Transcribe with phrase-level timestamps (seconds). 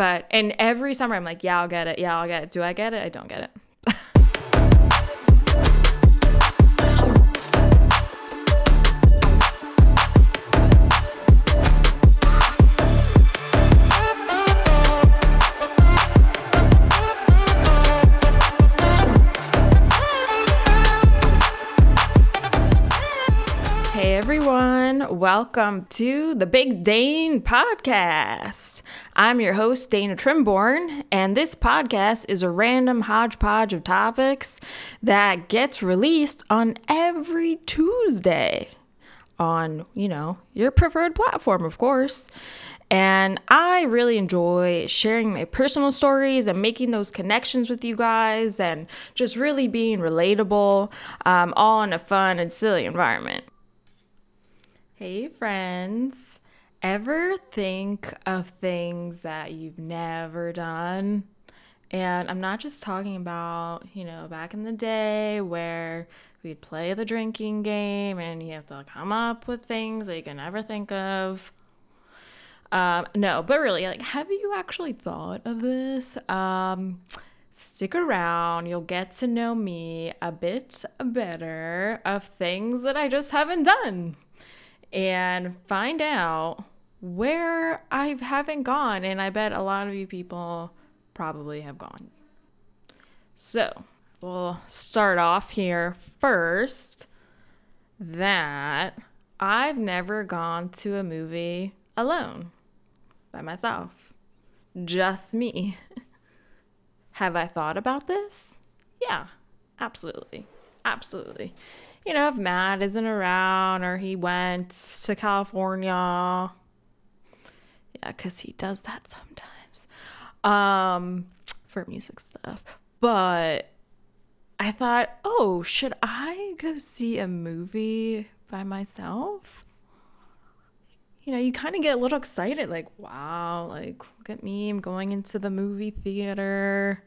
[0.00, 1.98] But and every summer I'm like, yeah, I'll get it.
[1.98, 2.50] Yeah, I'll get it.
[2.50, 3.02] Do I get it?
[3.02, 3.50] I don't get it.
[25.20, 28.80] Welcome to the Big Dane Podcast.
[29.14, 34.60] I'm your host, Dana Trimborn, and this podcast is a random hodgepodge of topics
[35.02, 38.70] that gets released on every Tuesday
[39.38, 42.30] on, you know, your preferred platform, of course.
[42.90, 48.58] And I really enjoy sharing my personal stories and making those connections with you guys
[48.58, 50.90] and just really being relatable,
[51.26, 53.44] um, all in a fun and silly environment.
[55.02, 56.40] Hey, friends.
[56.82, 61.24] Ever think of things that you've never done?
[61.90, 66.06] And I'm not just talking about, you know, back in the day where
[66.42, 70.22] we'd play the drinking game and you have to come up with things that you
[70.22, 71.50] can never think of.
[72.70, 76.18] Um, no, but really, like, have you actually thought of this?
[76.28, 77.00] Um,
[77.54, 78.66] stick around.
[78.66, 84.16] You'll get to know me a bit better of things that I just haven't done
[84.92, 86.64] and find out
[87.00, 89.04] where I haven't gone.
[89.04, 90.72] And I bet a lot of you people
[91.14, 92.10] probably have gone.
[93.36, 93.84] So
[94.20, 97.06] we'll start off here first
[97.98, 98.98] that
[99.38, 102.50] I've never gone to a movie alone
[103.32, 104.12] by myself,
[104.84, 105.78] just me.
[107.12, 108.60] have I thought about this?
[109.00, 109.26] Yeah,
[109.78, 110.46] absolutely.
[110.84, 111.54] Absolutely
[112.06, 114.70] you know, if Matt isn't around or he went
[115.04, 116.50] to California.
[117.94, 119.86] Yeah, because he does that sometimes
[120.44, 121.26] um,
[121.66, 122.64] for music stuff.
[123.00, 123.70] But
[124.58, 129.64] I thought, oh, should I go see a movie by myself?
[131.22, 134.70] You know, you kind of get a little excited, like, wow, like, look at me,
[134.70, 137.04] I'm going into the movie theater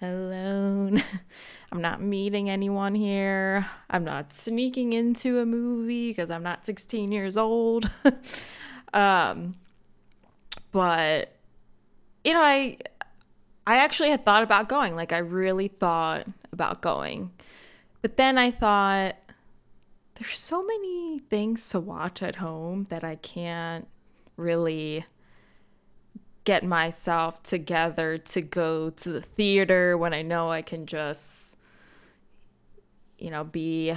[0.00, 1.02] alone.
[1.72, 3.68] I'm not meeting anyone here.
[3.90, 7.90] I'm not sneaking into a movie because I'm not 16 years old.
[8.94, 9.56] um,
[10.72, 11.34] but
[12.24, 12.78] you know, I
[13.66, 14.96] I actually had thought about going.
[14.96, 17.30] Like I really thought about going.
[18.00, 19.16] But then I thought
[20.14, 23.86] there's so many things to watch at home that I can't
[24.36, 25.04] really
[26.48, 31.58] get myself together to go to the theater when I know I can just
[33.18, 33.92] you know be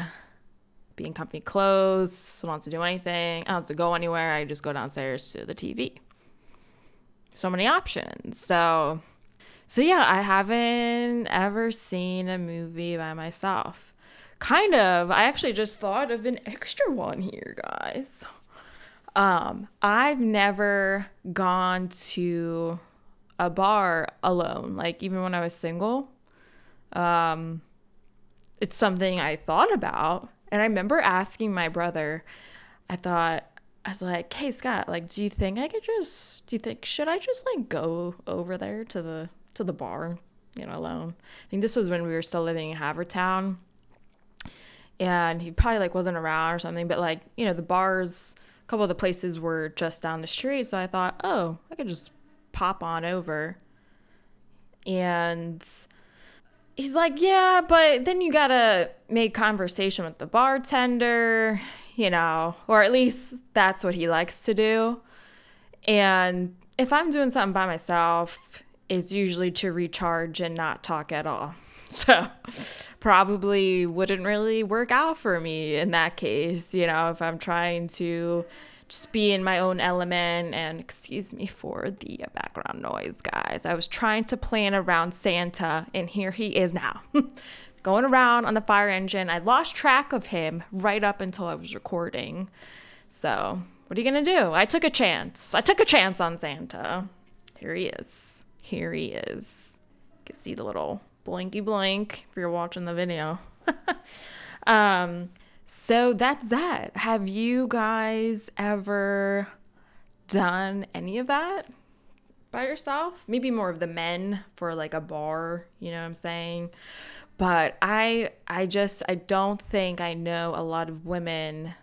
[0.97, 4.33] be in comfy clothes, don't have to do anything, I don't have to go anywhere,
[4.33, 5.99] I just go downstairs to the TV.
[7.31, 8.41] So many options.
[8.41, 9.01] So
[9.67, 13.93] so yeah, I haven't ever seen a movie by myself.
[14.39, 15.09] Kind of.
[15.09, 18.25] I actually just thought of an extra one here, guys.
[19.15, 22.79] Um, I've never gone to
[23.37, 26.09] a bar alone, like even when I was single.
[26.93, 27.61] Um,
[28.59, 30.29] it's something I thought about.
[30.51, 32.23] And I remember asking my brother,
[32.89, 33.45] I thought,
[33.83, 36.85] I was like, hey, Scott, like, do you think I could just, do you think,
[36.85, 40.19] should I just like go over there to the, to the bar,
[40.55, 41.15] you know, alone?
[41.19, 43.57] I think this was when we were still living in Havertown
[44.99, 48.35] and he probably like wasn't around or something, but like, you know, the bars,
[48.71, 50.65] couple of the places were just down the street.
[50.65, 52.09] So I thought, oh, I could just
[52.53, 53.57] pop on over.
[54.87, 55.61] And
[56.77, 61.59] he's like, yeah, but then you gotta make conversation with the bartender,
[61.97, 65.01] you know, or at least that's what he likes to do.
[65.85, 71.27] And if I'm doing something by myself, it's usually to recharge and not talk at
[71.27, 71.55] all.
[72.01, 72.27] So
[73.01, 77.89] probably wouldn't really work out for me in that case, you know, if I'm trying
[77.89, 78.45] to
[78.87, 83.65] just be in my own element and excuse me for the background noise, guys.
[83.65, 87.01] I was trying to plan around Santa and here he is now.
[87.83, 89.29] Going around on the fire engine.
[89.29, 92.49] I lost track of him right up until I was recording.
[93.09, 94.53] So, what are you going to do?
[94.53, 95.53] I took a chance.
[95.53, 97.09] I took a chance on Santa.
[97.57, 98.45] Here he is.
[98.61, 99.79] Here he is.
[100.19, 103.39] You can see the little blinky blank if you're watching the video.
[104.67, 105.29] um,
[105.65, 106.97] so that's that.
[106.97, 109.47] Have you guys ever
[110.27, 111.67] done any of that
[112.51, 113.25] by yourself?
[113.27, 116.69] Maybe more of the men for like a bar, you know what I'm saying?
[117.37, 121.73] But I I just I don't think I know a lot of women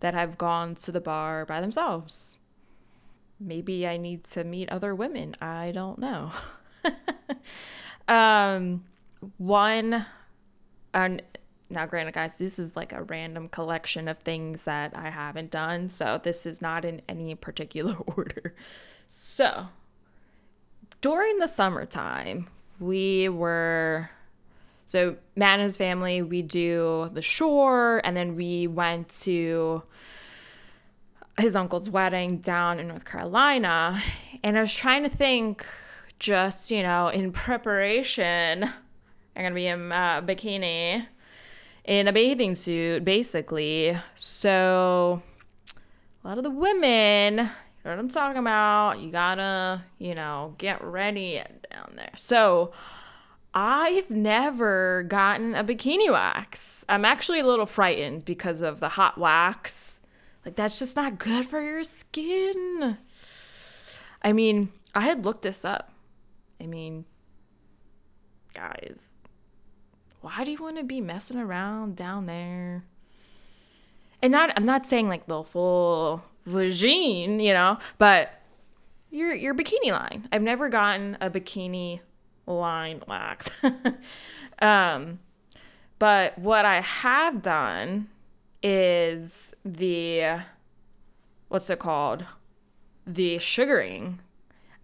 [0.00, 2.38] that have gone to the bar by themselves.
[3.40, 5.34] maybe I need to meet other women.
[5.40, 6.32] I don't know.
[8.08, 8.84] um,
[9.36, 10.06] one,
[10.94, 11.22] and
[11.70, 15.88] now granted, guys, this is like a random collection of things that I haven't done,
[15.88, 18.54] so this is not in any particular order.
[19.06, 19.68] So,
[21.00, 22.48] during the summertime,
[22.80, 24.10] we were
[24.88, 29.82] so Matt and his family, we do the shore, and then we went to
[31.38, 34.02] his uncle's wedding down in North Carolina.
[34.42, 35.66] And I was trying to think,
[36.18, 41.06] just, you know, in preparation, I'm going to be in a bikini,
[41.84, 43.98] in a bathing suit, basically.
[44.14, 45.22] So
[46.24, 47.50] a lot of the women, you know
[47.90, 52.12] what I'm talking about, you gotta, you know, get ready down there.
[52.16, 52.72] So
[53.54, 56.84] I've never gotten a bikini wax.
[56.88, 59.98] I'm actually a little frightened because of the hot wax
[60.48, 62.96] like, that's just not good for your skin.
[64.22, 65.92] I mean, I had looked this up.
[66.60, 67.04] I mean,
[68.54, 69.10] guys,
[70.20, 72.84] why do you want to be messing around down there?
[74.20, 78.38] And not, I'm not saying like the full vagine, you know, but
[79.10, 80.28] your your bikini line.
[80.32, 82.00] I've never gotten a bikini
[82.46, 83.50] line wax.
[84.60, 85.20] um,
[85.98, 88.08] but what I have done
[88.62, 90.40] is the
[91.48, 92.24] what's it called?
[93.06, 94.20] The sugaring.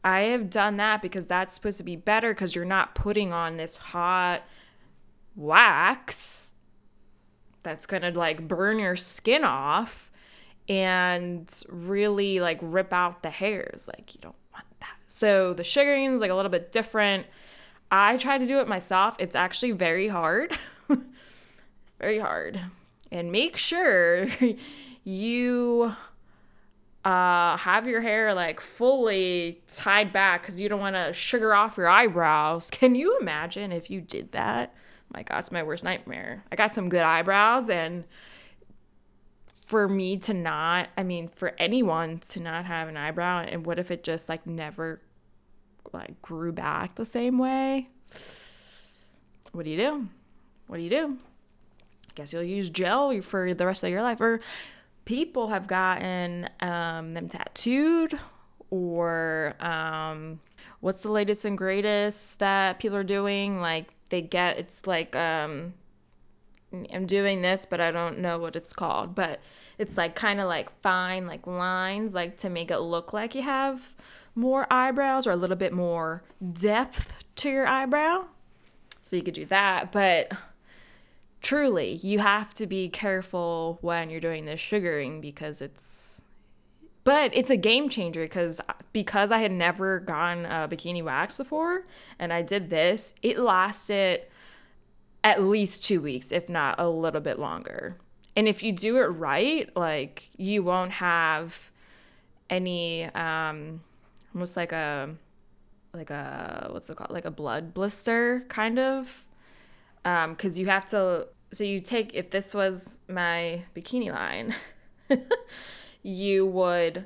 [0.05, 3.57] I have done that because that's supposed to be better because you're not putting on
[3.57, 4.43] this hot
[5.35, 6.53] wax
[7.63, 10.11] that's gonna like burn your skin off
[10.69, 13.89] and really like rip out the hairs.
[13.89, 14.97] Like you don't want that.
[15.09, 17.27] So the sugaring is like a little bit different.
[17.91, 19.17] I try to do it myself.
[19.19, 20.53] It's actually very hard.
[20.91, 21.01] it's
[22.01, 22.61] very hard
[23.11, 24.27] and make sure
[25.05, 25.95] you
[27.05, 31.77] uh, have your hair like fully tied back because you don't want to sugar off
[31.77, 32.71] your eyebrows.
[32.73, 34.75] Can you imagine if you did that?
[35.13, 36.45] My God, it's my worst nightmare.
[36.51, 38.05] I got some good eyebrows, and
[39.65, 43.79] for me to not, I mean, for anyone to not have an eyebrow, and what
[43.79, 45.01] if it just like never
[45.93, 47.89] like grew back the same way?
[49.53, 50.09] What do you do?
[50.67, 51.19] What do you do?
[51.19, 54.21] I guess you'll use gel for the rest of your life.
[54.21, 54.41] Or
[55.05, 58.19] people have gotten um, them tattooed,
[58.71, 60.41] or um,
[60.81, 63.61] what's the latest and greatest that people are doing?
[63.61, 65.75] Like they get it's like um,
[66.93, 69.15] I'm doing this, but I don't know what it's called.
[69.15, 69.41] But
[69.79, 73.43] it's like kind of like fine like lines, like to make it look like you
[73.43, 73.95] have
[74.35, 78.27] more eyebrows or a little bit more depth to your eyebrow.
[79.03, 80.33] So you could do that, but
[81.45, 86.23] truly, you have to be careful when you're doing this sugaring because it's
[87.05, 88.61] but it's a game changer because
[88.93, 91.87] because I had never gotten a bikini wax before
[92.19, 94.23] and I did this, it lasted
[95.23, 97.99] at least 2 weeks if not a little bit longer.
[98.35, 101.71] And if you do it right, like you won't have
[102.49, 103.83] any um
[104.35, 105.15] almost like a
[105.93, 107.11] like a what's it called?
[107.11, 109.27] Like a blood blister kind of
[110.07, 114.55] um because you have to so you take if this was my bikini line
[116.03, 117.05] you would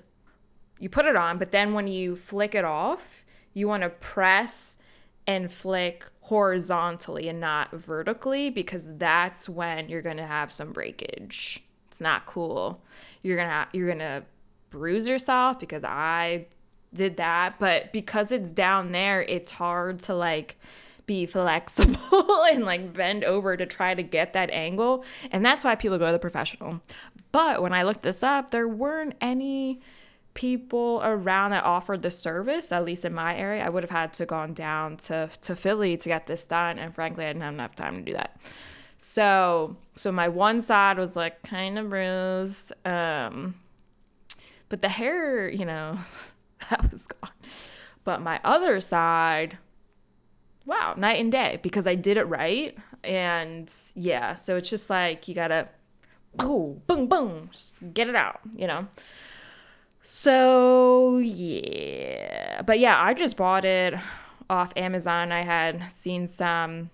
[0.79, 4.79] you put it on but then when you flick it off you want to press
[5.27, 11.65] and flick horizontally and not vertically because that's when you're going to have some breakage.
[11.87, 12.83] It's not cool.
[13.23, 14.23] You're going to you're going to
[14.71, 16.47] bruise yourself because i
[16.93, 20.61] did that but because it's down there it's hard to like
[21.09, 25.05] be flexible and like bend over to try to get that angle.
[25.33, 26.81] And that's why people go to the professional.
[27.33, 29.81] But when I looked this up, there weren't any
[30.35, 33.65] people around that offered the service, at least in my area.
[33.65, 36.79] I would have had to gone down to, to Philly to get this done.
[36.79, 38.41] And frankly, I didn't have enough time to do that.
[38.99, 42.73] So so my one side was like kind of bruised.
[42.85, 43.55] Um
[44.69, 45.99] but the hair, you know,
[46.71, 47.31] that was gone.
[48.05, 49.59] But my other side
[50.69, 52.77] wow, night and day because I did it right.
[53.03, 55.69] And yeah, so it's just like you gotta,
[56.37, 57.51] boom, boom, boom,
[57.95, 58.87] get it out, you know?
[60.03, 63.95] So yeah, but yeah, I just bought it
[64.51, 65.33] off Amazon.
[65.33, 66.91] I had seen some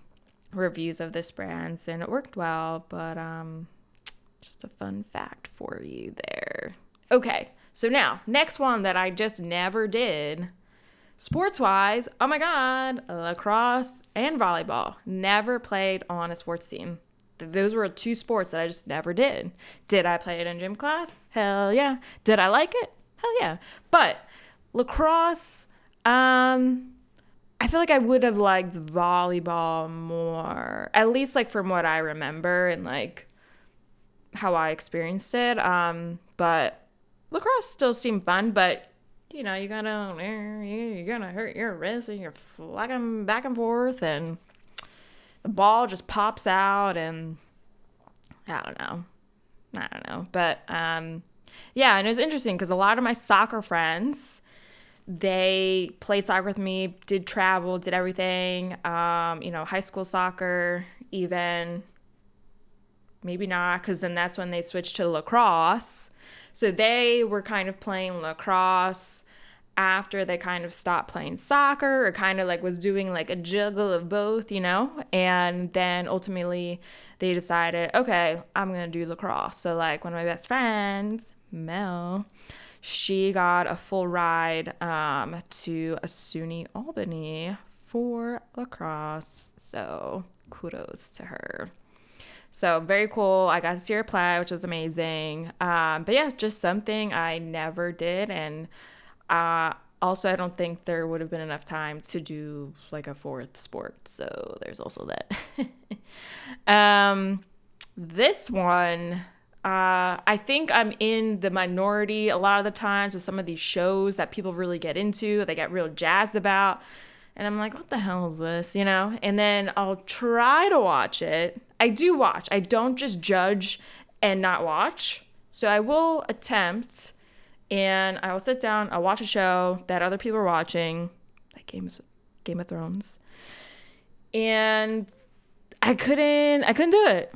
[0.51, 3.67] reviews of this brand and it worked well, but um,
[4.39, 6.71] just a fun fact for you there.
[7.11, 10.47] Okay, so now, next one that I just never did
[11.17, 14.95] Sports wise, oh my God, lacrosse and volleyball.
[15.05, 16.99] Never played on a sports team.
[17.37, 19.51] Those were two sports that I just never did.
[19.87, 21.17] Did I play it in gym class?
[21.29, 21.97] Hell yeah.
[22.23, 22.91] Did I like it?
[23.17, 23.57] Hell yeah.
[23.91, 24.17] But
[24.73, 25.67] lacrosse,
[26.05, 26.91] um,
[27.59, 31.99] I feel like I would have liked volleyball more, at least like from what I
[31.99, 33.27] remember and like
[34.33, 35.57] how I experienced it.
[35.59, 36.87] Um, but
[37.31, 38.91] lacrosse still seemed fun, but
[39.31, 44.01] you know, you gotta you're gonna hurt your wrist and you're flagging back and forth
[44.01, 44.37] and
[45.43, 47.37] the ball just pops out and
[48.47, 49.03] I don't know.
[49.77, 50.27] I don't know.
[50.31, 51.23] But um
[51.73, 54.41] yeah, and it was interesting because a lot of my soccer friends
[55.07, 58.75] they played soccer with me, did travel, did everything.
[58.85, 61.83] Um, you know, high school soccer, even
[63.23, 66.09] maybe not, because then that's when they switched to lacrosse.
[66.55, 69.25] So they were kind of playing lacrosse
[69.75, 73.35] after they kind of stopped playing soccer or kind of like was doing like a
[73.35, 74.89] juggle of both, you know?
[75.11, 76.79] And then ultimately
[77.19, 79.57] they decided, okay, I'm going to do lacrosse.
[79.57, 82.25] So, like, one of my best friends, Mel,
[82.79, 89.51] she got a full ride um, to a SUNY Albany for lacrosse.
[89.59, 91.69] So, kudos to her.
[92.55, 93.49] So very cool.
[93.51, 95.51] I got to see her play, which was amazing.
[95.59, 98.69] Um, but yeah, just something I never did, and
[99.29, 103.13] uh, also I don't think there would have been enough time to do like a
[103.13, 104.07] fourth sport.
[104.07, 105.33] So there's also that.
[106.73, 107.43] um,
[107.97, 109.19] this one.
[109.65, 113.45] Uh, I think I'm in the minority a lot of the times with some of
[113.45, 116.81] these shows that people really get into, they get real jazzed about.
[117.35, 118.75] And I'm like, what the hell is this?
[118.75, 119.17] You know?
[119.21, 121.61] And then I'll try to watch it.
[121.79, 123.79] I do watch, I don't just judge
[124.21, 125.25] and not watch.
[125.51, 127.13] So I will attempt
[127.69, 131.09] and I will sit down, I'll watch a show that other people are watching,
[131.55, 132.01] like Games
[132.43, 133.19] Game of Thrones.
[134.33, 135.07] And
[135.81, 137.33] I couldn't I couldn't do it.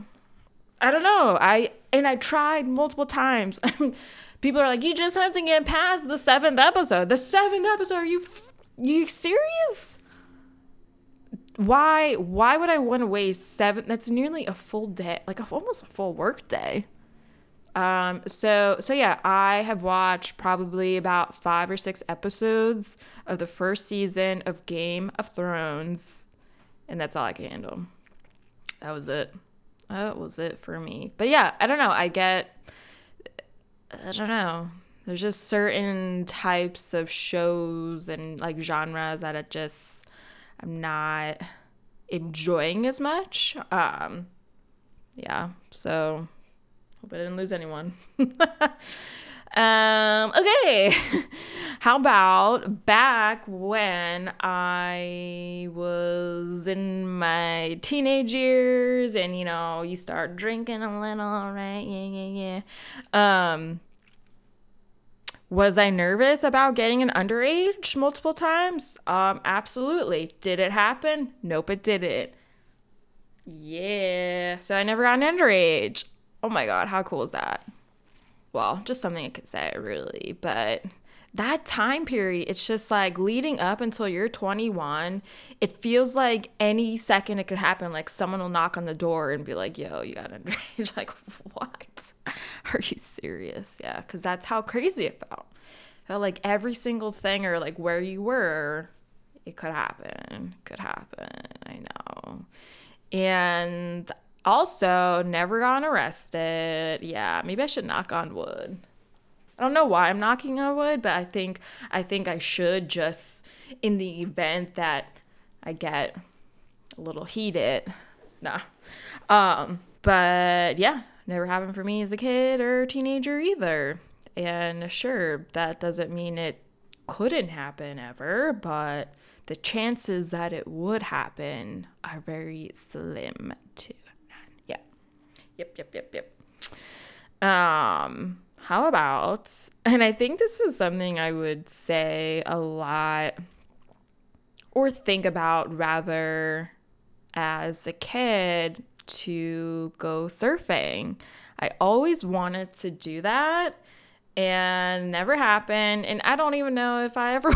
[0.82, 1.38] I don't know.
[1.40, 3.60] I and I tried multiple times.
[4.42, 8.02] people are like, "You just have to get past the 7th episode." The 7th episode,
[8.04, 8.26] you
[8.80, 10.00] you serious?
[11.58, 15.48] Why why would I want to waste seven that's nearly a full day, like a,
[15.50, 16.86] almost a full work day.
[17.76, 23.48] Um so so yeah, I have watched probably about 5 or 6 episodes of the
[23.48, 26.28] first season of Game of Thrones
[26.88, 27.86] and that's all I can handle.
[28.80, 29.34] That was it.
[29.90, 31.12] That was it for me.
[31.18, 31.92] But yeah, I don't know.
[31.92, 32.56] I get
[33.92, 34.70] I don't know.
[35.10, 40.06] There's just certain types of shows and like genres that it just
[40.60, 41.42] I'm not
[42.10, 43.58] enjoying as much.
[43.72, 44.28] Um
[45.16, 46.28] yeah, so
[47.02, 47.94] hope I didn't lose anyone.
[48.20, 48.30] um
[50.38, 50.96] okay.
[51.80, 60.36] How about back when I was in my teenage years and you know, you start
[60.36, 61.80] drinking a little, right?
[61.80, 62.62] Yeah, yeah,
[63.12, 63.52] yeah.
[63.52, 63.80] Um
[65.50, 68.98] was I nervous about getting an underage multiple times?
[69.08, 70.36] Um, absolutely.
[70.42, 71.34] Did it happen?
[71.42, 72.32] Nope, it didn't.
[73.46, 74.58] Yeah.
[74.60, 76.04] So I never got an underage.
[76.44, 77.66] Oh my god, how cool is that?
[78.54, 80.38] Well, just something I could say, really.
[80.40, 80.84] But
[81.34, 85.22] that time period, it's just like leading up until you're 21,
[85.62, 87.92] it feels like any second it could happen.
[87.92, 90.96] Like someone will knock on the door and be like, yo, you got underage.
[90.98, 91.12] like,
[91.54, 92.14] what?
[92.74, 93.80] Are you serious?
[93.84, 95.46] Yeah, because that's how crazy it felt.
[96.06, 98.90] Felt like every single thing or like where you were,
[99.46, 100.56] it could happen.
[100.66, 101.30] Could happen.
[101.66, 102.46] I know.
[103.12, 104.12] And
[104.46, 107.02] also, never gotten arrested.
[107.02, 108.80] Yeah, maybe I should knock on wood.
[109.58, 111.60] I don't know why I'm knocking on wood, but I think
[111.92, 113.46] I think I should just
[113.82, 115.18] in the event that
[115.64, 116.16] I get
[116.98, 117.84] a little heated.
[118.42, 118.62] Nah.
[119.28, 124.00] Um, but yeah, never happened for me as a kid or teenager either.
[124.36, 126.62] And sure, that doesn't mean it
[127.08, 129.14] couldn't happen ever, but
[129.46, 133.94] the chances that it would happen are very slim too.
[134.68, 134.78] Yeah.
[135.58, 137.48] Yep, yep, yep, yep.
[137.50, 139.52] Um, how about,
[139.86, 143.36] and I think this was something I would say a lot
[144.72, 146.72] or think about rather
[147.34, 151.16] as a kid to go surfing.
[151.60, 153.76] I always wanted to do that
[154.38, 156.06] and never happened.
[156.06, 157.54] And I don't even know if I ever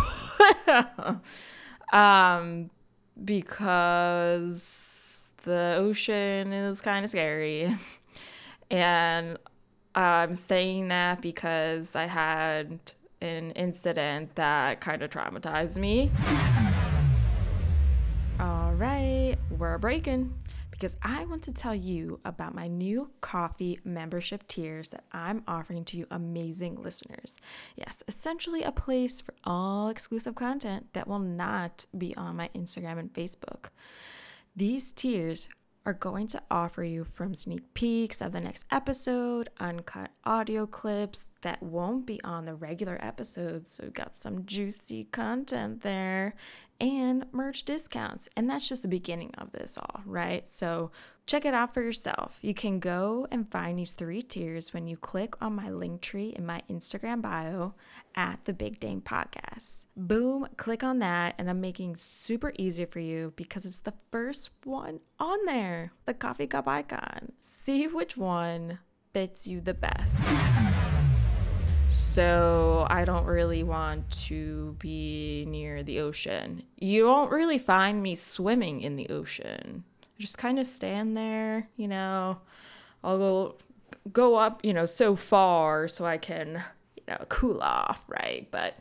[1.98, 2.70] um,
[3.24, 7.78] because the ocean is kind of scary.
[8.72, 9.38] and
[9.96, 12.80] I'm saying that because I had
[13.22, 16.12] an incident that kind of traumatized me.
[18.40, 20.34] All right, we're breaking
[20.84, 25.86] because I want to tell you about my new Ko-fi membership tiers that I'm offering
[25.86, 27.38] to you amazing listeners.
[27.78, 33.00] Yes, essentially a place for all exclusive content that will not be on my Instagram
[33.00, 33.68] and Facebook.
[34.58, 35.48] These tiers
[35.86, 41.28] are going to offer you from sneak peeks of the next episode, uncut audio clips
[41.44, 43.72] that won't be on the regular episodes.
[43.72, 46.36] So, we've got some juicy content there
[46.80, 48.28] and merch discounts.
[48.36, 50.50] And that's just the beginning of this all, right?
[50.52, 50.92] So,
[51.26, 52.40] check it out for yourself.
[52.42, 56.46] You can go and find these three tiers when you click on my Linktree in
[56.46, 57.74] my Instagram bio
[58.16, 59.86] at the Big Dane Podcast.
[59.96, 64.50] Boom, click on that, and I'm making super easy for you because it's the first
[64.64, 67.32] one on there, the coffee cup icon.
[67.40, 68.80] See which one
[69.14, 70.24] fits you the best.
[71.94, 76.64] So I don't really want to be near the ocean.
[76.80, 79.84] You won't really find me swimming in the ocean.
[80.02, 82.40] I just kind of stand there, you know.
[83.04, 83.56] I'll go
[84.12, 86.64] go up, you know, so far so I can
[86.98, 88.48] you know, cool off, right?
[88.50, 88.78] But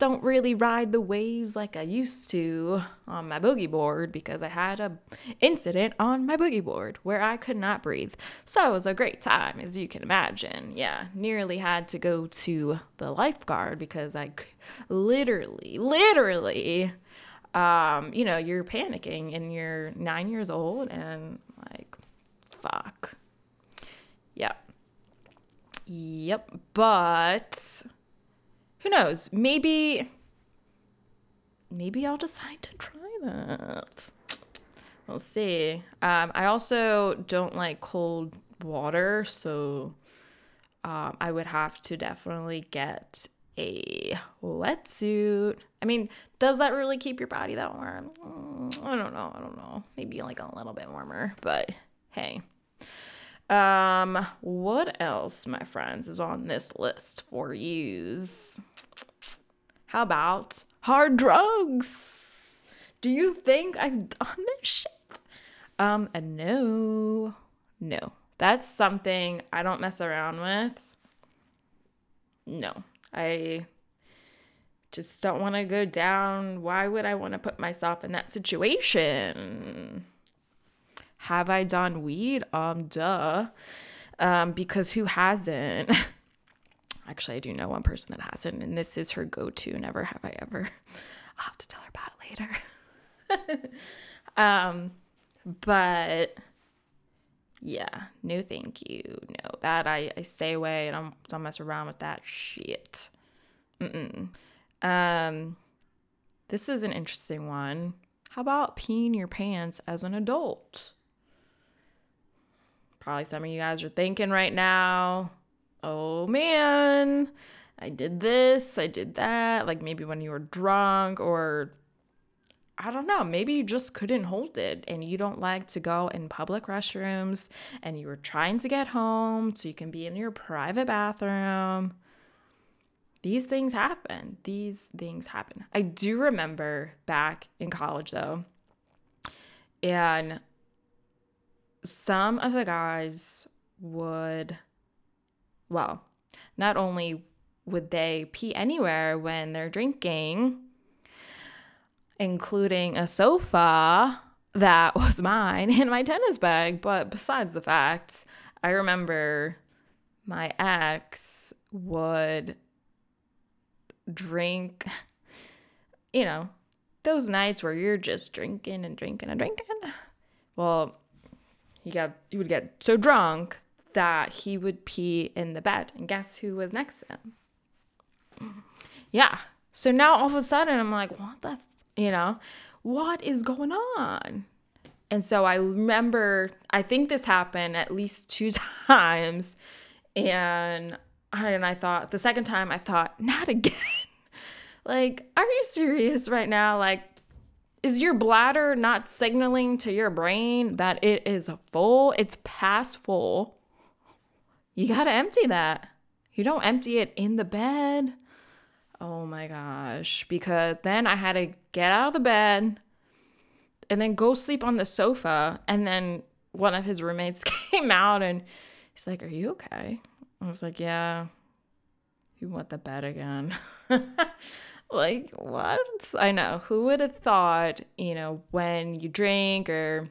[0.00, 4.48] don't really ride the waves like I used to on my boogie board because I
[4.48, 4.96] had a
[5.40, 8.14] incident on my boogie board where I could not breathe.
[8.46, 10.72] So it was a great time, as you can imagine.
[10.74, 14.32] Yeah, nearly had to go to the lifeguard because I
[14.88, 16.94] literally, literally,
[17.52, 21.40] um, you know, you're panicking and you're nine years old and
[21.70, 21.94] like,
[22.50, 23.16] fuck.
[24.34, 24.56] Yep.
[25.84, 26.58] Yep.
[26.72, 27.82] But
[28.80, 29.32] who knows?
[29.32, 30.10] Maybe
[31.70, 34.10] maybe I'll decide to try that.
[35.06, 35.82] We'll see.
[36.02, 39.94] Um, I also don't like cold water, so
[40.84, 43.26] um, I would have to definitely get
[43.58, 45.58] a wetsuit.
[45.82, 46.08] I mean,
[46.38, 48.10] does that really keep your body that warm?
[48.24, 49.32] Mm, I don't know.
[49.34, 49.82] I don't know.
[49.96, 51.70] Maybe like a little bit warmer, but
[52.10, 52.40] hey.
[53.50, 58.60] Um, what else, my friends, is on this list for use?
[59.90, 62.62] How about hard drugs?
[63.00, 65.20] Do you think I've done this shit?
[65.80, 67.34] Um, no,
[67.80, 68.12] no.
[68.38, 70.96] That's something I don't mess around with.
[72.46, 73.66] No, I
[74.92, 76.62] just don't want to go down.
[76.62, 80.04] Why would I want to put myself in that situation?
[81.16, 82.44] Have I done weed?
[82.52, 83.48] Um, duh.
[84.20, 85.90] Um, because who hasn't?
[87.10, 89.76] Actually, I do know one person that hasn't, and this is her go to.
[89.76, 90.68] Never have I ever.
[91.38, 93.68] I'll have to tell her about it later.
[94.36, 94.92] um,
[95.60, 96.36] but
[97.60, 99.02] yeah, no, thank you.
[99.28, 103.08] No, that I, I stay away and don't, mess around with that shit.
[103.80, 104.28] Mm-mm.
[104.80, 105.56] Um,
[106.46, 107.94] this is an interesting one.
[108.30, 110.92] How about peeing your pants as an adult?
[113.00, 115.32] Probably some of you guys are thinking right now,
[115.82, 117.28] oh man,
[117.78, 119.66] I did this, I did that.
[119.66, 121.72] Like maybe when you were drunk, or
[122.78, 126.08] I don't know, maybe you just couldn't hold it and you don't like to go
[126.08, 127.48] in public restrooms
[127.82, 131.92] and you were trying to get home so you can be in your private bathroom.
[133.22, 134.38] These things happen.
[134.44, 135.66] These things happen.
[135.74, 138.44] I do remember back in college though,
[139.82, 140.40] and
[141.84, 143.46] some of the guys
[143.78, 144.56] would,
[145.70, 146.02] well,
[146.56, 147.22] not only
[147.64, 150.58] would they pee anywhere when they're drinking,
[152.18, 154.20] including a sofa
[154.52, 158.24] that was mine in my tennis bag, but besides the fact,
[158.62, 159.56] I remember
[160.26, 162.56] my ex would
[164.12, 164.86] drink,
[166.12, 166.48] you know,
[167.04, 169.66] those nights where you're just drinking and drinking and drinking.
[170.56, 170.96] Well,
[171.82, 173.58] he got he would get so drunk
[173.94, 175.92] that he would pee in the bed.
[175.96, 177.18] And guess who was next to
[178.40, 178.64] him?
[179.10, 179.38] Yeah.
[179.72, 181.66] So now all of a sudden I'm like, what the, f-?
[181.96, 182.38] you know,
[182.82, 184.46] what is going on?
[185.10, 188.50] And so I remember, I think this happened at least two
[188.86, 189.56] times.
[190.14, 190.96] And,
[191.32, 193.74] and I thought, the second time I thought, not again.
[194.84, 196.78] like, are you serious right now?
[196.78, 197.02] Like,
[197.82, 202.14] is your bladder not signaling to your brain that it is full?
[202.18, 203.56] It's past full.
[204.80, 205.90] You got to empty that.
[206.32, 208.14] You don't empty it in the bed.
[208.98, 210.24] Oh my gosh.
[210.26, 212.80] Because then I had to get out of the bed
[213.90, 215.60] and then go sleep on the sofa.
[215.68, 218.42] And then one of his roommates came out and
[218.94, 220.00] he's like, Are you okay?
[220.40, 221.26] I was like, Yeah.
[222.38, 223.54] You want the bed again?
[224.92, 225.78] like what
[226.18, 230.10] i know who would have thought you know when you drink or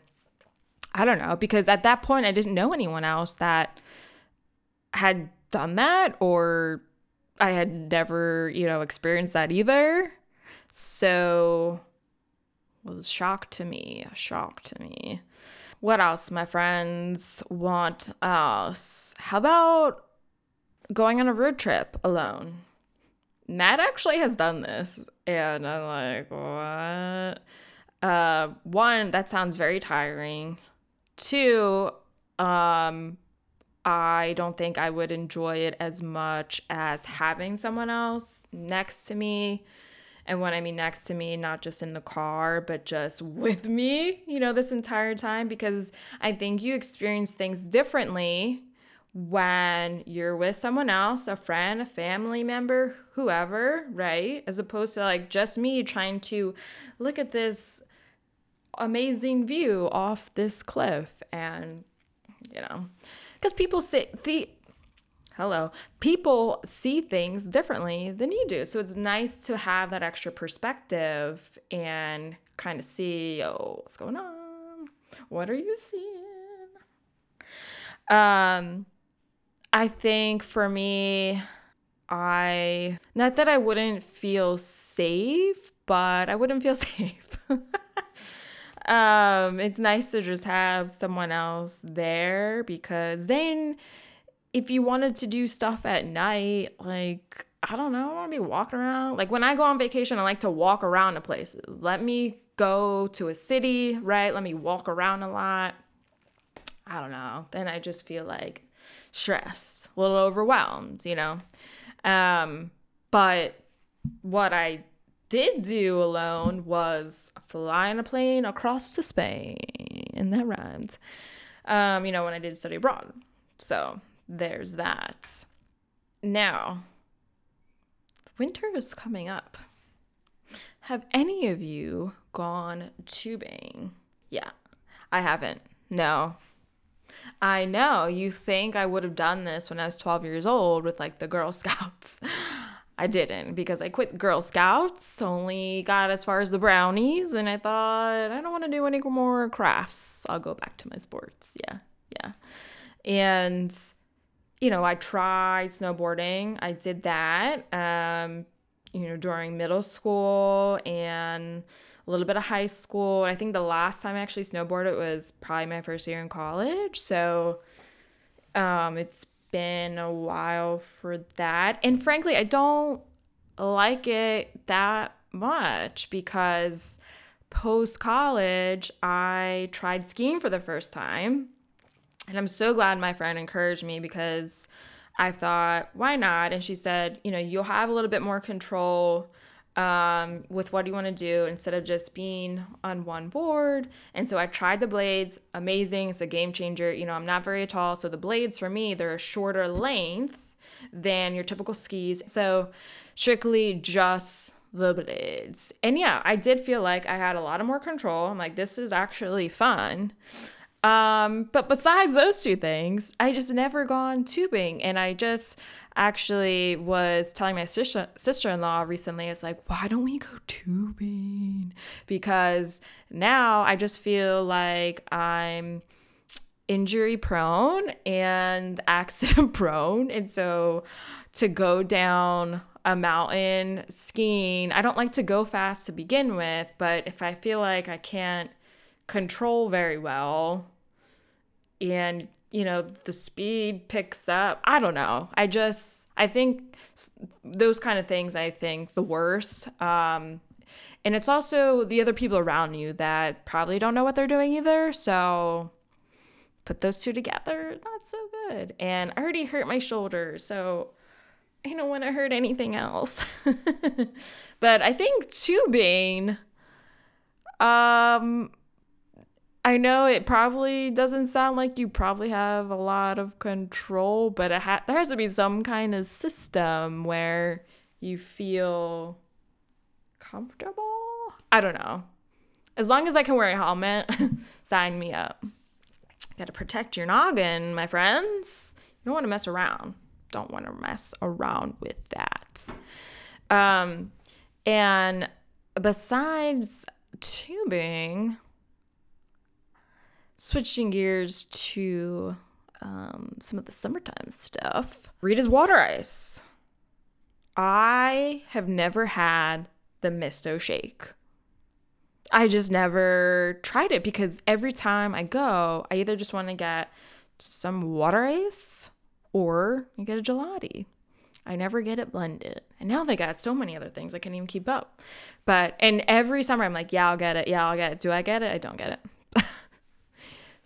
[0.94, 3.80] I don't know, because at that point I didn't know anyone else that
[4.94, 6.82] had done that or
[7.40, 10.12] I had never, you know, experienced that either.
[10.72, 11.80] So
[12.84, 15.22] was a shock to me, a shock to me.
[15.80, 17.42] What else, my friends?
[17.50, 19.16] Want else?
[19.18, 20.04] How about
[20.92, 22.62] going on a road trip alone?
[23.48, 28.08] Matt actually has done this, and I'm like, what?
[28.08, 30.58] Uh, one, that sounds very tiring.
[31.18, 31.92] Two,
[32.38, 33.18] um,
[33.86, 39.16] I don't think I would enjoy it as much as having someone else next to
[39.16, 39.66] me.
[40.26, 43.66] And when I mean next to me, not just in the car, but just with
[43.66, 48.64] me, you know, this entire time, because I think you experience things differently
[49.14, 54.44] when you're with someone else, a friend, a family member, whoever, right?
[54.46, 56.54] As opposed to like just me trying to
[57.00, 57.82] look at this
[58.78, 61.84] amazing view off this cliff and,
[62.54, 62.86] you know,
[63.40, 64.50] because people say the
[65.36, 68.66] hello people see things differently than you do.
[68.66, 74.18] So it's nice to have that extra perspective and kind of see oh what's going
[74.18, 74.88] on?
[75.30, 76.26] What are you seeing?
[78.10, 78.86] Um
[79.72, 81.42] i think for me
[82.10, 87.38] i not that i wouldn't feel safe but i wouldn't feel safe
[88.90, 93.78] um, it's nice to just have someone else there because then
[94.52, 98.36] if you wanted to do stuff at night, like I don't know, I want to
[98.36, 99.18] be walking around.
[99.18, 101.62] Like when I go on vacation, I like to walk around to places.
[101.68, 104.34] Let me go to a city, right?
[104.34, 105.76] Let me walk around a lot.
[106.88, 107.46] I don't know.
[107.52, 108.64] Then I just feel like
[109.12, 111.38] stressed, a little overwhelmed, you know.
[112.04, 112.72] Um,
[113.12, 113.60] but
[114.22, 114.84] what I
[115.30, 119.58] did do alone was fly in a plane across to Spain,
[120.14, 120.98] and that rhymed.
[121.66, 123.14] Um, you know, when I did study abroad.
[123.60, 125.46] So there's that.
[126.22, 126.84] Now,
[128.38, 129.58] winter is coming up.
[130.82, 133.92] Have any of you gone tubing?
[134.30, 134.50] Yeah,
[135.12, 135.62] I haven't.
[135.90, 136.36] No.
[137.42, 140.84] I know you think I would have done this when I was 12 years old
[140.84, 142.20] with like the Girl Scouts.
[143.00, 147.48] I didn't because I quit Girl Scouts, only got as far as the brownies, and
[147.48, 150.26] I thought, I don't want to do any more crafts.
[150.28, 151.52] I'll go back to my sports.
[151.64, 151.78] Yeah,
[152.20, 152.32] yeah.
[153.06, 153.74] And,
[154.60, 156.58] you know, I tried snowboarding.
[156.62, 158.46] I did that, um,
[158.92, 161.64] you know, during middle school and
[162.06, 163.24] a little bit of high school.
[163.24, 167.00] I think the last time I actually snowboarded was probably my first year in college.
[167.00, 167.60] So,
[168.56, 171.80] um, it's been a while for that.
[171.84, 173.02] And frankly, I don't
[173.58, 177.00] like it that much because
[177.50, 181.50] post college, I tried skiing for the first time.
[182.28, 184.68] And I'm so glad my friend encouraged me because
[185.18, 186.54] I thought, why not?
[186.54, 189.32] And she said, you know, you'll have a little bit more control
[189.80, 193.88] um, with what do you want to do instead of just being on one board.
[194.14, 196.10] And so I tried the blades, amazing.
[196.10, 196.92] It's a game changer.
[196.92, 200.56] You know, I'm not very tall, so the blades for me, they're a shorter length
[200.92, 202.22] than your typical skis.
[202.28, 202.72] So
[203.16, 205.74] strictly just the blades.
[205.82, 208.28] And yeah, I did feel like I had a lot of more control.
[208.28, 210.12] I'm like, this is actually fun.
[210.84, 214.82] Um, but besides those two things, I just never gone tubing.
[214.82, 215.60] And I just
[215.96, 221.74] actually was telling my sister sister-in-law recently it's like why don't we go tubing?
[222.08, 225.82] Because now i just feel like i'm
[226.70, 230.10] injury prone and accident prone.
[230.10, 230.84] And so
[231.34, 236.66] to go down a mountain skiing i don't like to go fast to begin with
[236.78, 238.50] but if i feel like i can't
[239.10, 240.66] control very well
[241.82, 244.60] and you know, the speed picks up.
[244.64, 245.30] I don't know.
[245.36, 246.76] I just, I think
[247.44, 249.70] those kind of things, I think the worst.
[249.82, 250.42] Um,
[251.06, 254.54] and it's also the other people around you that probably don't know what they're doing
[254.54, 254.92] either.
[254.94, 255.72] So
[256.66, 258.18] put those two together, not so
[258.48, 258.74] good.
[258.80, 260.38] And I already hurt my shoulder.
[260.40, 260.90] So
[261.66, 263.26] I don't want to hurt anything else.
[264.60, 266.38] but I think tubing,
[267.60, 268.52] um,
[269.66, 274.52] I know it probably doesn't sound like you probably have a lot of control, but
[274.52, 277.66] ha- there has to be some kind of system where
[278.00, 279.18] you feel
[280.20, 280.84] comfortable.
[281.52, 282.04] I don't know.
[282.78, 284.10] As long as I can wear a helmet,
[284.64, 285.44] sign me up.
[286.38, 288.74] Got to protect your noggin, my friends.
[288.78, 289.96] You don't want to mess around.
[290.32, 292.74] Don't want to mess around with that.
[293.50, 294.12] Um,
[294.66, 295.30] and
[295.82, 296.86] besides
[297.20, 298.38] tubing,
[300.40, 302.36] switching gears to
[302.82, 305.10] um, some of the summertime stuff.
[305.22, 306.42] Rita's water ice.
[307.58, 309.68] I have never had
[310.02, 311.12] the Misto shake.
[312.32, 316.54] I just never tried it because every time I go, I either just want to
[316.54, 316.92] get
[317.38, 318.92] some water ice
[319.34, 320.86] or you get a gelati.
[321.46, 322.62] I never get it blended.
[322.80, 325.02] And now they got so many other things I can't even keep up.
[325.46, 327.48] But and every summer I'm like, yeah, I'll get it.
[327.48, 328.00] Yeah, I'll get it.
[328.00, 328.52] Do I get it?
[328.52, 329.00] I don't get it.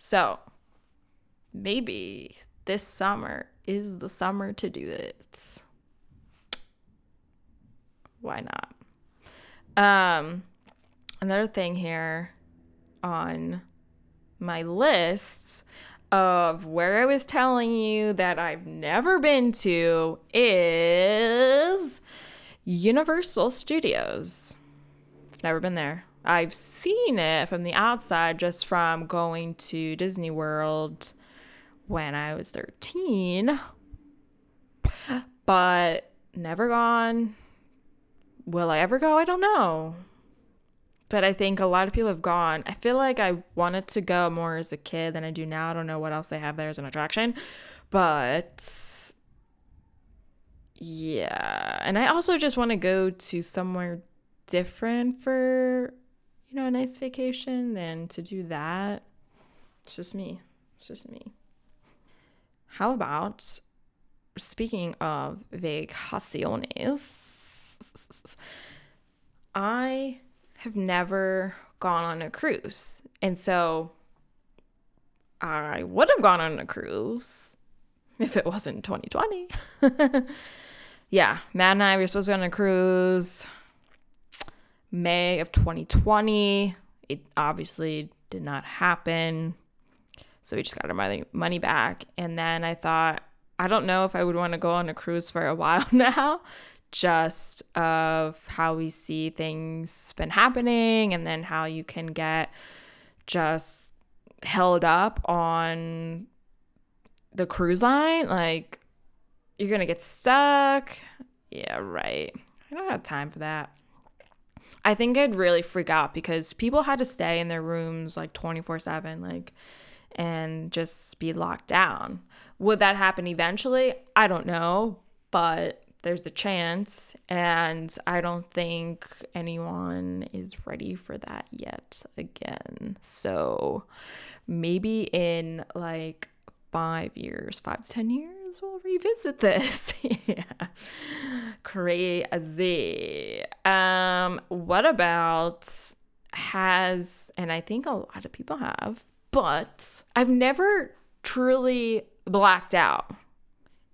[0.04, 0.38] So
[1.54, 2.36] maybe
[2.66, 5.62] this summer is the summer to do it.
[8.20, 8.74] Why not?
[9.82, 10.42] Um
[11.22, 12.34] another thing here
[13.02, 13.62] on
[14.38, 15.64] my list
[16.12, 22.02] of where I was telling you that I've never been to is
[22.66, 24.54] Universal Studios.
[25.32, 26.04] I've never been there.
[26.24, 31.12] I've seen it from the outside just from going to Disney World
[31.86, 33.60] when I was 13,
[35.46, 37.34] but never gone.
[38.46, 39.18] Will I ever go?
[39.18, 39.96] I don't know
[41.14, 42.64] but I think a lot of people have gone.
[42.66, 45.70] I feel like I wanted to go more as a kid than I do now.
[45.70, 47.34] I don't know what else they have there as an attraction,
[47.90, 49.12] but
[50.74, 51.78] yeah.
[51.82, 54.02] And I also just want to go to somewhere
[54.48, 55.94] different for,
[56.54, 59.02] you know, a nice vacation than to do that.
[59.82, 60.40] It's just me.
[60.76, 61.32] It's just me.
[62.66, 63.58] How about
[64.38, 67.00] speaking of vacaciones?
[69.52, 70.20] I
[70.58, 73.02] have never gone on a cruise.
[73.20, 73.90] And so
[75.40, 77.56] I would have gone on a cruise
[78.20, 79.48] if it wasn't 2020.
[81.10, 83.48] yeah, Matt and I were supposed to go on a cruise
[84.94, 86.76] May of 2020.
[87.08, 89.54] It obviously did not happen.
[90.42, 92.04] So we just got our money, money back.
[92.16, 93.22] And then I thought,
[93.58, 95.86] I don't know if I would want to go on a cruise for a while
[95.92, 96.40] now
[96.94, 102.50] just of how we see things been happening and then how you can get
[103.26, 103.94] just
[104.44, 106.24] held up on
[107.34, 108.78] the cruise line like
[109.58, 110.96] you're gonna get stuck
[111.50, 112.32] yeah right
[112.70, 113.72] i don't have time for that
[114.84, 118.32] i think i'd really freak out because people had to stay in their rooms like
[118.32, 119.52] 24 7 like
[120.16, 122.22] and just be locked down.
[122.60, 123.94] Would that happen eventually?
[124.14, 124.98] I don't know
[125.30, 132.96] but there's the chance and i don't think anyone is ready for that yet again.
[133.00, 133.84] So
[134.46, 136.28] maybe in like
[136.70, 139.94] five years five to ten years we'll revisit this
[140.26, 140.42] yeah
[141.62, 145.68] crazy um what about
[146.32, 153.14] has and i think a lot of people have but i've never truly blacked out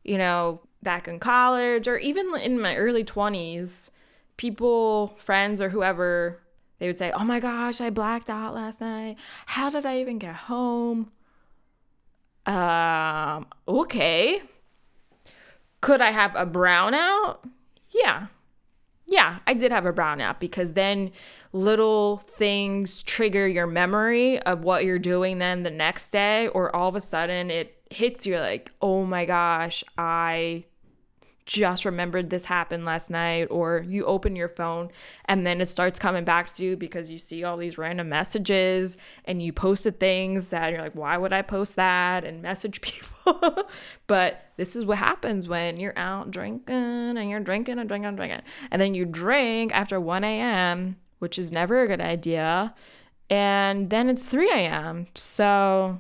[0.05, 3.91] you know back in college or even in my early 20s,
[4.37, 6.41] people, friends, or whoever,
[6.79, 9.17] they would say, Oh my gosh, I blacked out last night.
[9.47, 11.11] How did I even get home?
[12.47, 14.43] Um, okay.
[15.81, 17.39] Could I have a brownout?
[17.91, 18.27] Yeah.
[19.07, 21.11] Yeah, I did have a brownout because then
[21.53, 26.89] little things trigger your memory of what you're doing then the next day, or all
[26.89, 30.65] of a sudden it hits you like, oh my gosh, I
[31.51, 34.89] just remembered this happened last night, or you open your phone
[35.25, 38.97] and then it starts coming back to you because you see all these random messages
[39.25, 42.81] and you posted things that you're like, why would I post that and message
[43.25, 43.69] people?
[44.07, 48.17] but this is what happens when you're out drinking and you're drinking and drinking and
[48.17, 48.43] drinking.
[48.71, 52.77] And then you drink after 1 a.m., which is never a good idea.
[53.29, 55.09] And then it's 3 a.m.
[55.17, 55.99] So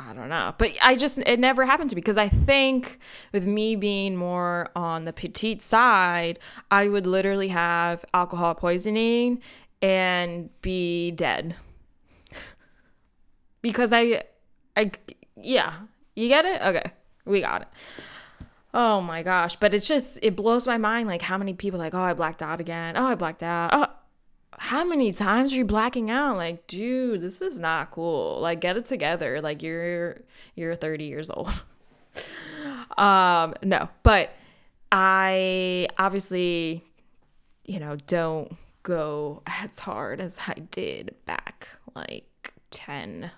[0.00, 0.54] I don't know.
[0.56, 2.98] But I just, it never happened to me because I think
[3.32, 6.38] with me being more on the petite side,
[6.70, 9.42] I would literally have alcohol poisoning
[9.82, 11.54] and be dead.
[13.62, 14.22] because I,
[14.74, 14.90] I,
[15.36, 15.74] yeah,
[16.14, 16.62] you get it?
[16.62, 16.92] Okay,
[17.26, 17.68] we got it.
[18.72, 19.56] Oh my gosh.
[19.56, 22.40] But it's just, it blows my mind like how many people like, oh, I blacked
[22.40, 22.96] out again.
[22.96, 23.70] Oh, I blacked out.
[23.72, 23.86] Oh,
[24.62, 26.36] how many times are you blacking out?
[26.36, 28.40] Like, dude, this is not cool.
[28.42, 29.40] Like, get it together.
[29.40, 30.20] Like, you're
[30.54, 31.50] you're 30 years old.
[32.98, 34.34] um, no, but
[34.92, 36.84] I obviously,
[37.64, 43.30] you know, don't go as hard as I did back like 10,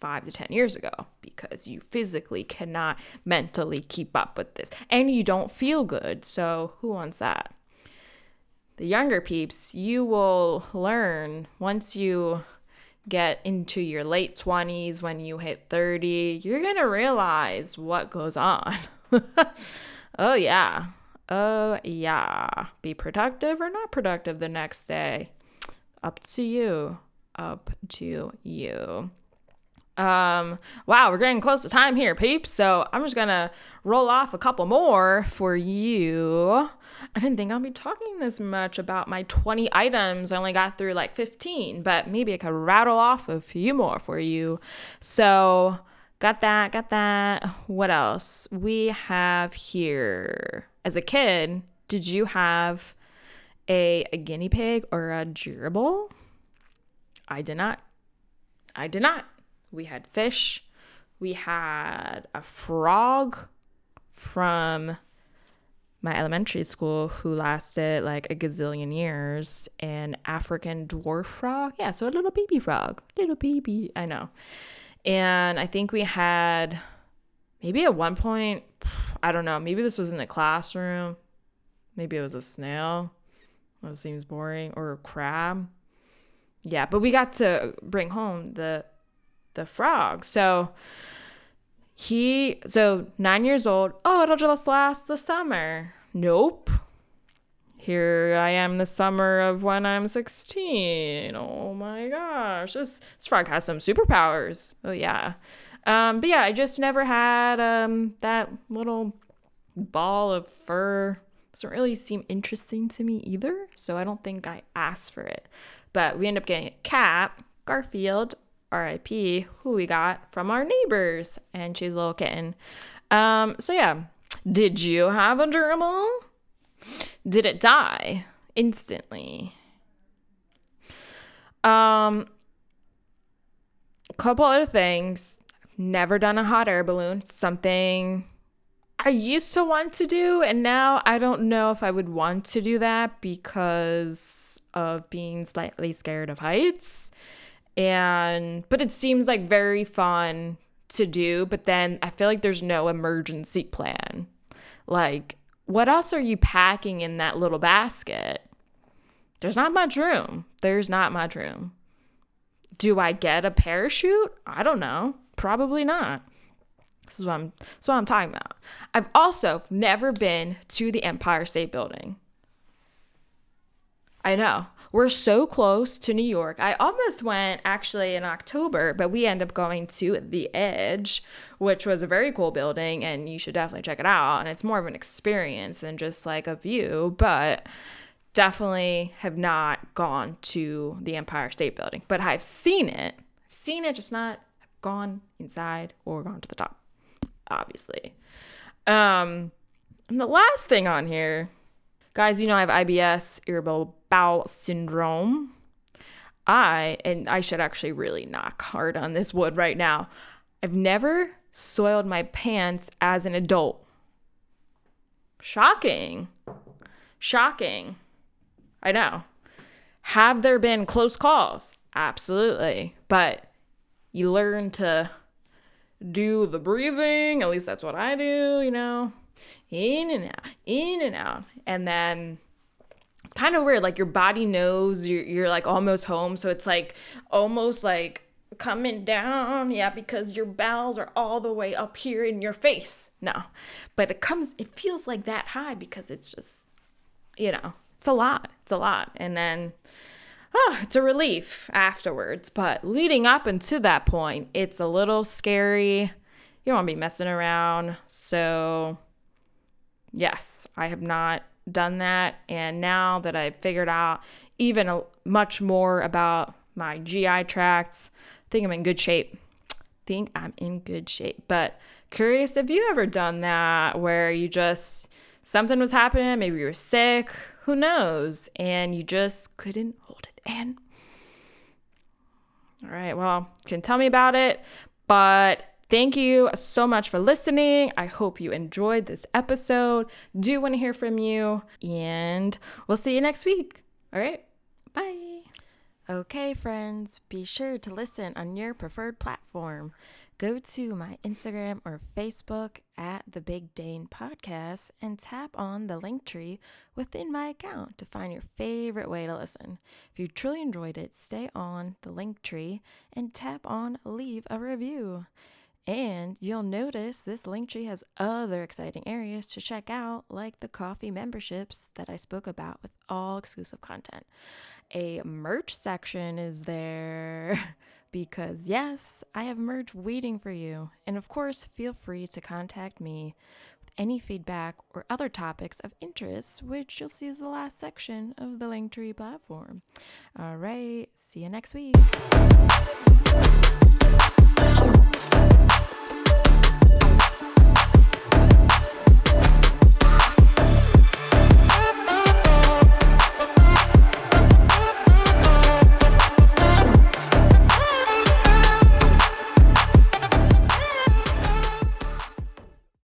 [0.00, 5.10] 5 to 10 years ago because you physically cannot mentally keep up with this and
[5.10, 6.24] you don't feel good.
[6.24, 7.54] So, who wants that?
[8.76, 12.42] The younger peeps, you will learn once you
[13.08, 18.36] get into your late 20s, when you hit 30, you're going to realize what goes
[18.36, 18.76] on.
[20.18, 20.86] oh, yeah.
[21.28, 22.48] Oh, yeah.
[22.80, 25.30] Be productive or not productive the next day.
[26.02, 26.98] Up to you.
[27.36, 29.10] Up to you.
[29.96, 32.50] Um, wow, we're getting close to time here, peeps.
[32.50, 33.50] So I'm just gonna
[33.84, 36.70] roll off a couple more for you.
[37.14, 40.32] I didn't think I'd be talking this much about my 20 items.
[40.32, 43.98] I only got through like 15, but maybe I could rattle off a few more
[43.98, 44.60] for you.
[45.00, 45.78] So,
[46.18, 47.46] got that, got that.
[47.66, 48.48] What else?
[48.50, 50.68] We have here.
[50.84, 52.94] As a kid, did you have
[53.68, 56.10] a, a guinea pig or a gerbil?
[57.28, 57.80] I did not.
[58.74, 59.26] I did not.
[59.70, 60.64] We had fish.
[61.18, 63.38] We had a frog
[64.10, 64.96] from
[66.02, 71.74] my elementary school who lasted like a gazillion years, an African dwarf frog.
[71.78, 73.00] Yeah, so a little baby frog.
[73.16, 73.92] Little baby.
[73.94, 74.28] I know.
[75.04, 76.78] And I think we had
[77.62, 78.64] maybe at one point,
[79.22, 81.16] I don't know, maybe this was in the classroom.
[81.96, 83.12] Maybe it was a snail.
[83.82, 84.72] That seems boring.
[84.74, 85.68] Or a crab.
[86.64, 88.84] Yeah, but we got to bring home the
[89.54, 90.24] the frog.
[90.24, 90.70] So
[91.94, 95.94] he, so nine years old, oh, it'll just last the summer.
[96.14, 96.70] Nope.
[97.76, 101.34] Here I am the summer of when I'm 16.
[101.34, 102.74] Oh my gosh.
[102.74, 104.74] This, this frog has some superpowers.
[104.84, 105.34] Oh, yeah.
[105.84, 109.16] Um, but yeah, I just never had um, that little
[109.76, 111.18] ball of fur.
[111.52, 113.66] Doesn't really seem interesting to me either.
[113.74, 115.48] So I don't think I asked for it.
[115.92, 118.36] But we end up getting a cat, Garfield,
[118.72, 122.54] RIP, who we got from our neighbors, and she's a little kitten.
[123.10, 124.04] Um, so yeah,
[124.50, 126.08] did you have a gerbil?
[127.28, 128.24] Did it die
[128.56, 129.54] instantly?
[131.62, 132.26] Um,
[134.16, 135.38] couple other things.
[135.78, 137.24] Never done a hot air balloon.
[137.24, 138.24] Something
[138.98, 142.44] I used to want to do, and now I don't know if I would want
[142.46, 147.10] to do that because of being slightly scared of heights
[147.76, 150.58] and but it seems like very fun
[150.88, 154.26] to do but then i feel like there's no emergency plan.
[154.86, 158.42] Like what else are you packing in that little basket?
[159.40, 160.44] There's not much room.
[160.60, 161.72] There's not much room.
[162.78, 164.32] Do i get a parachute?
[164.46, 165.14] I don't know.
[165.36, 166.22] Probably not.
[167.06, 168.56] This is what i'm this is what i'm talking about.
[168.94, 172.16] I've also never been to the empire state building.
[174.24, 176.60] I know we're so close to New York.
[176.60, 181.24] I almost went actually in October, but we end up going to The Edge,
[181.58, 184.40] which was a very cool building, and you should definitely check it out.
[184.40, 187.66] And it's more of an experience than just like a view, but
[188.34, 193.14] definitely have not gone to the Empire State Building, but I've seen it.
[193.18, 194.40] I've seen it, just not
[194.82, 196.78] gone inside or gone to the top,
[197.50, 198.14] obviously.
[198.86, 199.52] Um,
[200.08, 201.50] and the last thing on here,
[202.14, 205.54] guys, you know I have IBS, irritable bowel syndrome.
[206.46, 210.08] I, and I should actually really knock hard on this wood right now,
[210.62, 213.84] I've never soiled my pants as an adult.
[215.40, 216.28] Shocking.
[217.18, 217.96] Shocking.
[218.82, 219.24] I know.
[220.02, 221.72] Have there been close calls?
[221.94, 222.96] Absolutely.
[223.08, 223.52] But
[224.10, 225.10] you learn to
[226.10, 227.42] do the breathing.
[227.42, 229.12] At least that's what I do, you know,
[229.70, 231.44] in and out, in and out.
[231.66, 232.38] And then
[233.24, 233.82] it's kind of weird.
[233.82, 236.36] Like your body knows you're, you're like almost home.
[236.36, 236.94] So it's like
[237.30, 238.28] almost like
[238.58, 239.70] coming down.
[239.70, 243.12] Yeah, because your bowels are all the way up here in your face.
[243.20, 243.44] No,
[243.96, 246.66] but it comes, it feels like that high because it's just,
[247.36, 248.50] you know, it's a lot.
[248.62, 249.12] It's a lot.
[249.16, 249.72] And then,
[250.54, 252.48] oh, it's a relief afterwards.
[252.48, 256.00] But leading up into that point, it's a little scary.
[256.00, 256.10] You
[256.66, 257.96] don't want to be messing around.
[258.08, 258.98] So,
[260.12, 262.36] yes, I have not done that.
[262.48, 264.20] And now that I've figured out
[264.58, 269.38] even a, much more about my GI tracts, I think I'm in good shape.
[270.06, 271.44] think I'm in good shape.
[271.48, 271.78] But
[272.10, 275.08] curious if you ever done that where you just
[275.42, 277.30] something was happening, maybe you were sick,
[277.62, 280.78] who knows, and you just couldn't hold it in.
[282.84, 284.60] All right, well, you can tell me about it,
[285.06, 287.92] but Thank you so much for listening.
[287.98, 290.06] I hope you enjoyed this episode.
[290.40, 293.82] Do want to hear from you, and we'll see you next week.
[294.10, 294.42] All right,
[294.94, 295.42] bye.
[296.08, 299.92] Okay, friends, be sure to listen on your preferred platform.
[300.38, 306.00] Go to my Instagram or Facebook at the Big Dane Podcast and tap on the
[306.00, 306.58] Linktree
[306.96, 309.78] within my account to find your favorite way to listen.
[310.10, 312.80] If you truly enjoyed it, stay on the Linktree
[313.12, 315.26] and tap on leave a review.
[315.86, 321.10] And you'll notice this Linktree has other exciting areas to check out, like the Ko-fi
[321.10, 324.24] memberships that I spoke about with all exclusive content.
[324.94, 327.58] A merch section is there
[328.12, 330.90] because, yes, I have merch waiting for you.
[331.04, 333.34] And of course, feel free to contact me
[333.80, 338.34] with any feedback or other topics of interest, which you'll see is the last section
[338.38, 339.82] of the Linktree platform.
[340.38, 341.96] All right, see you next week.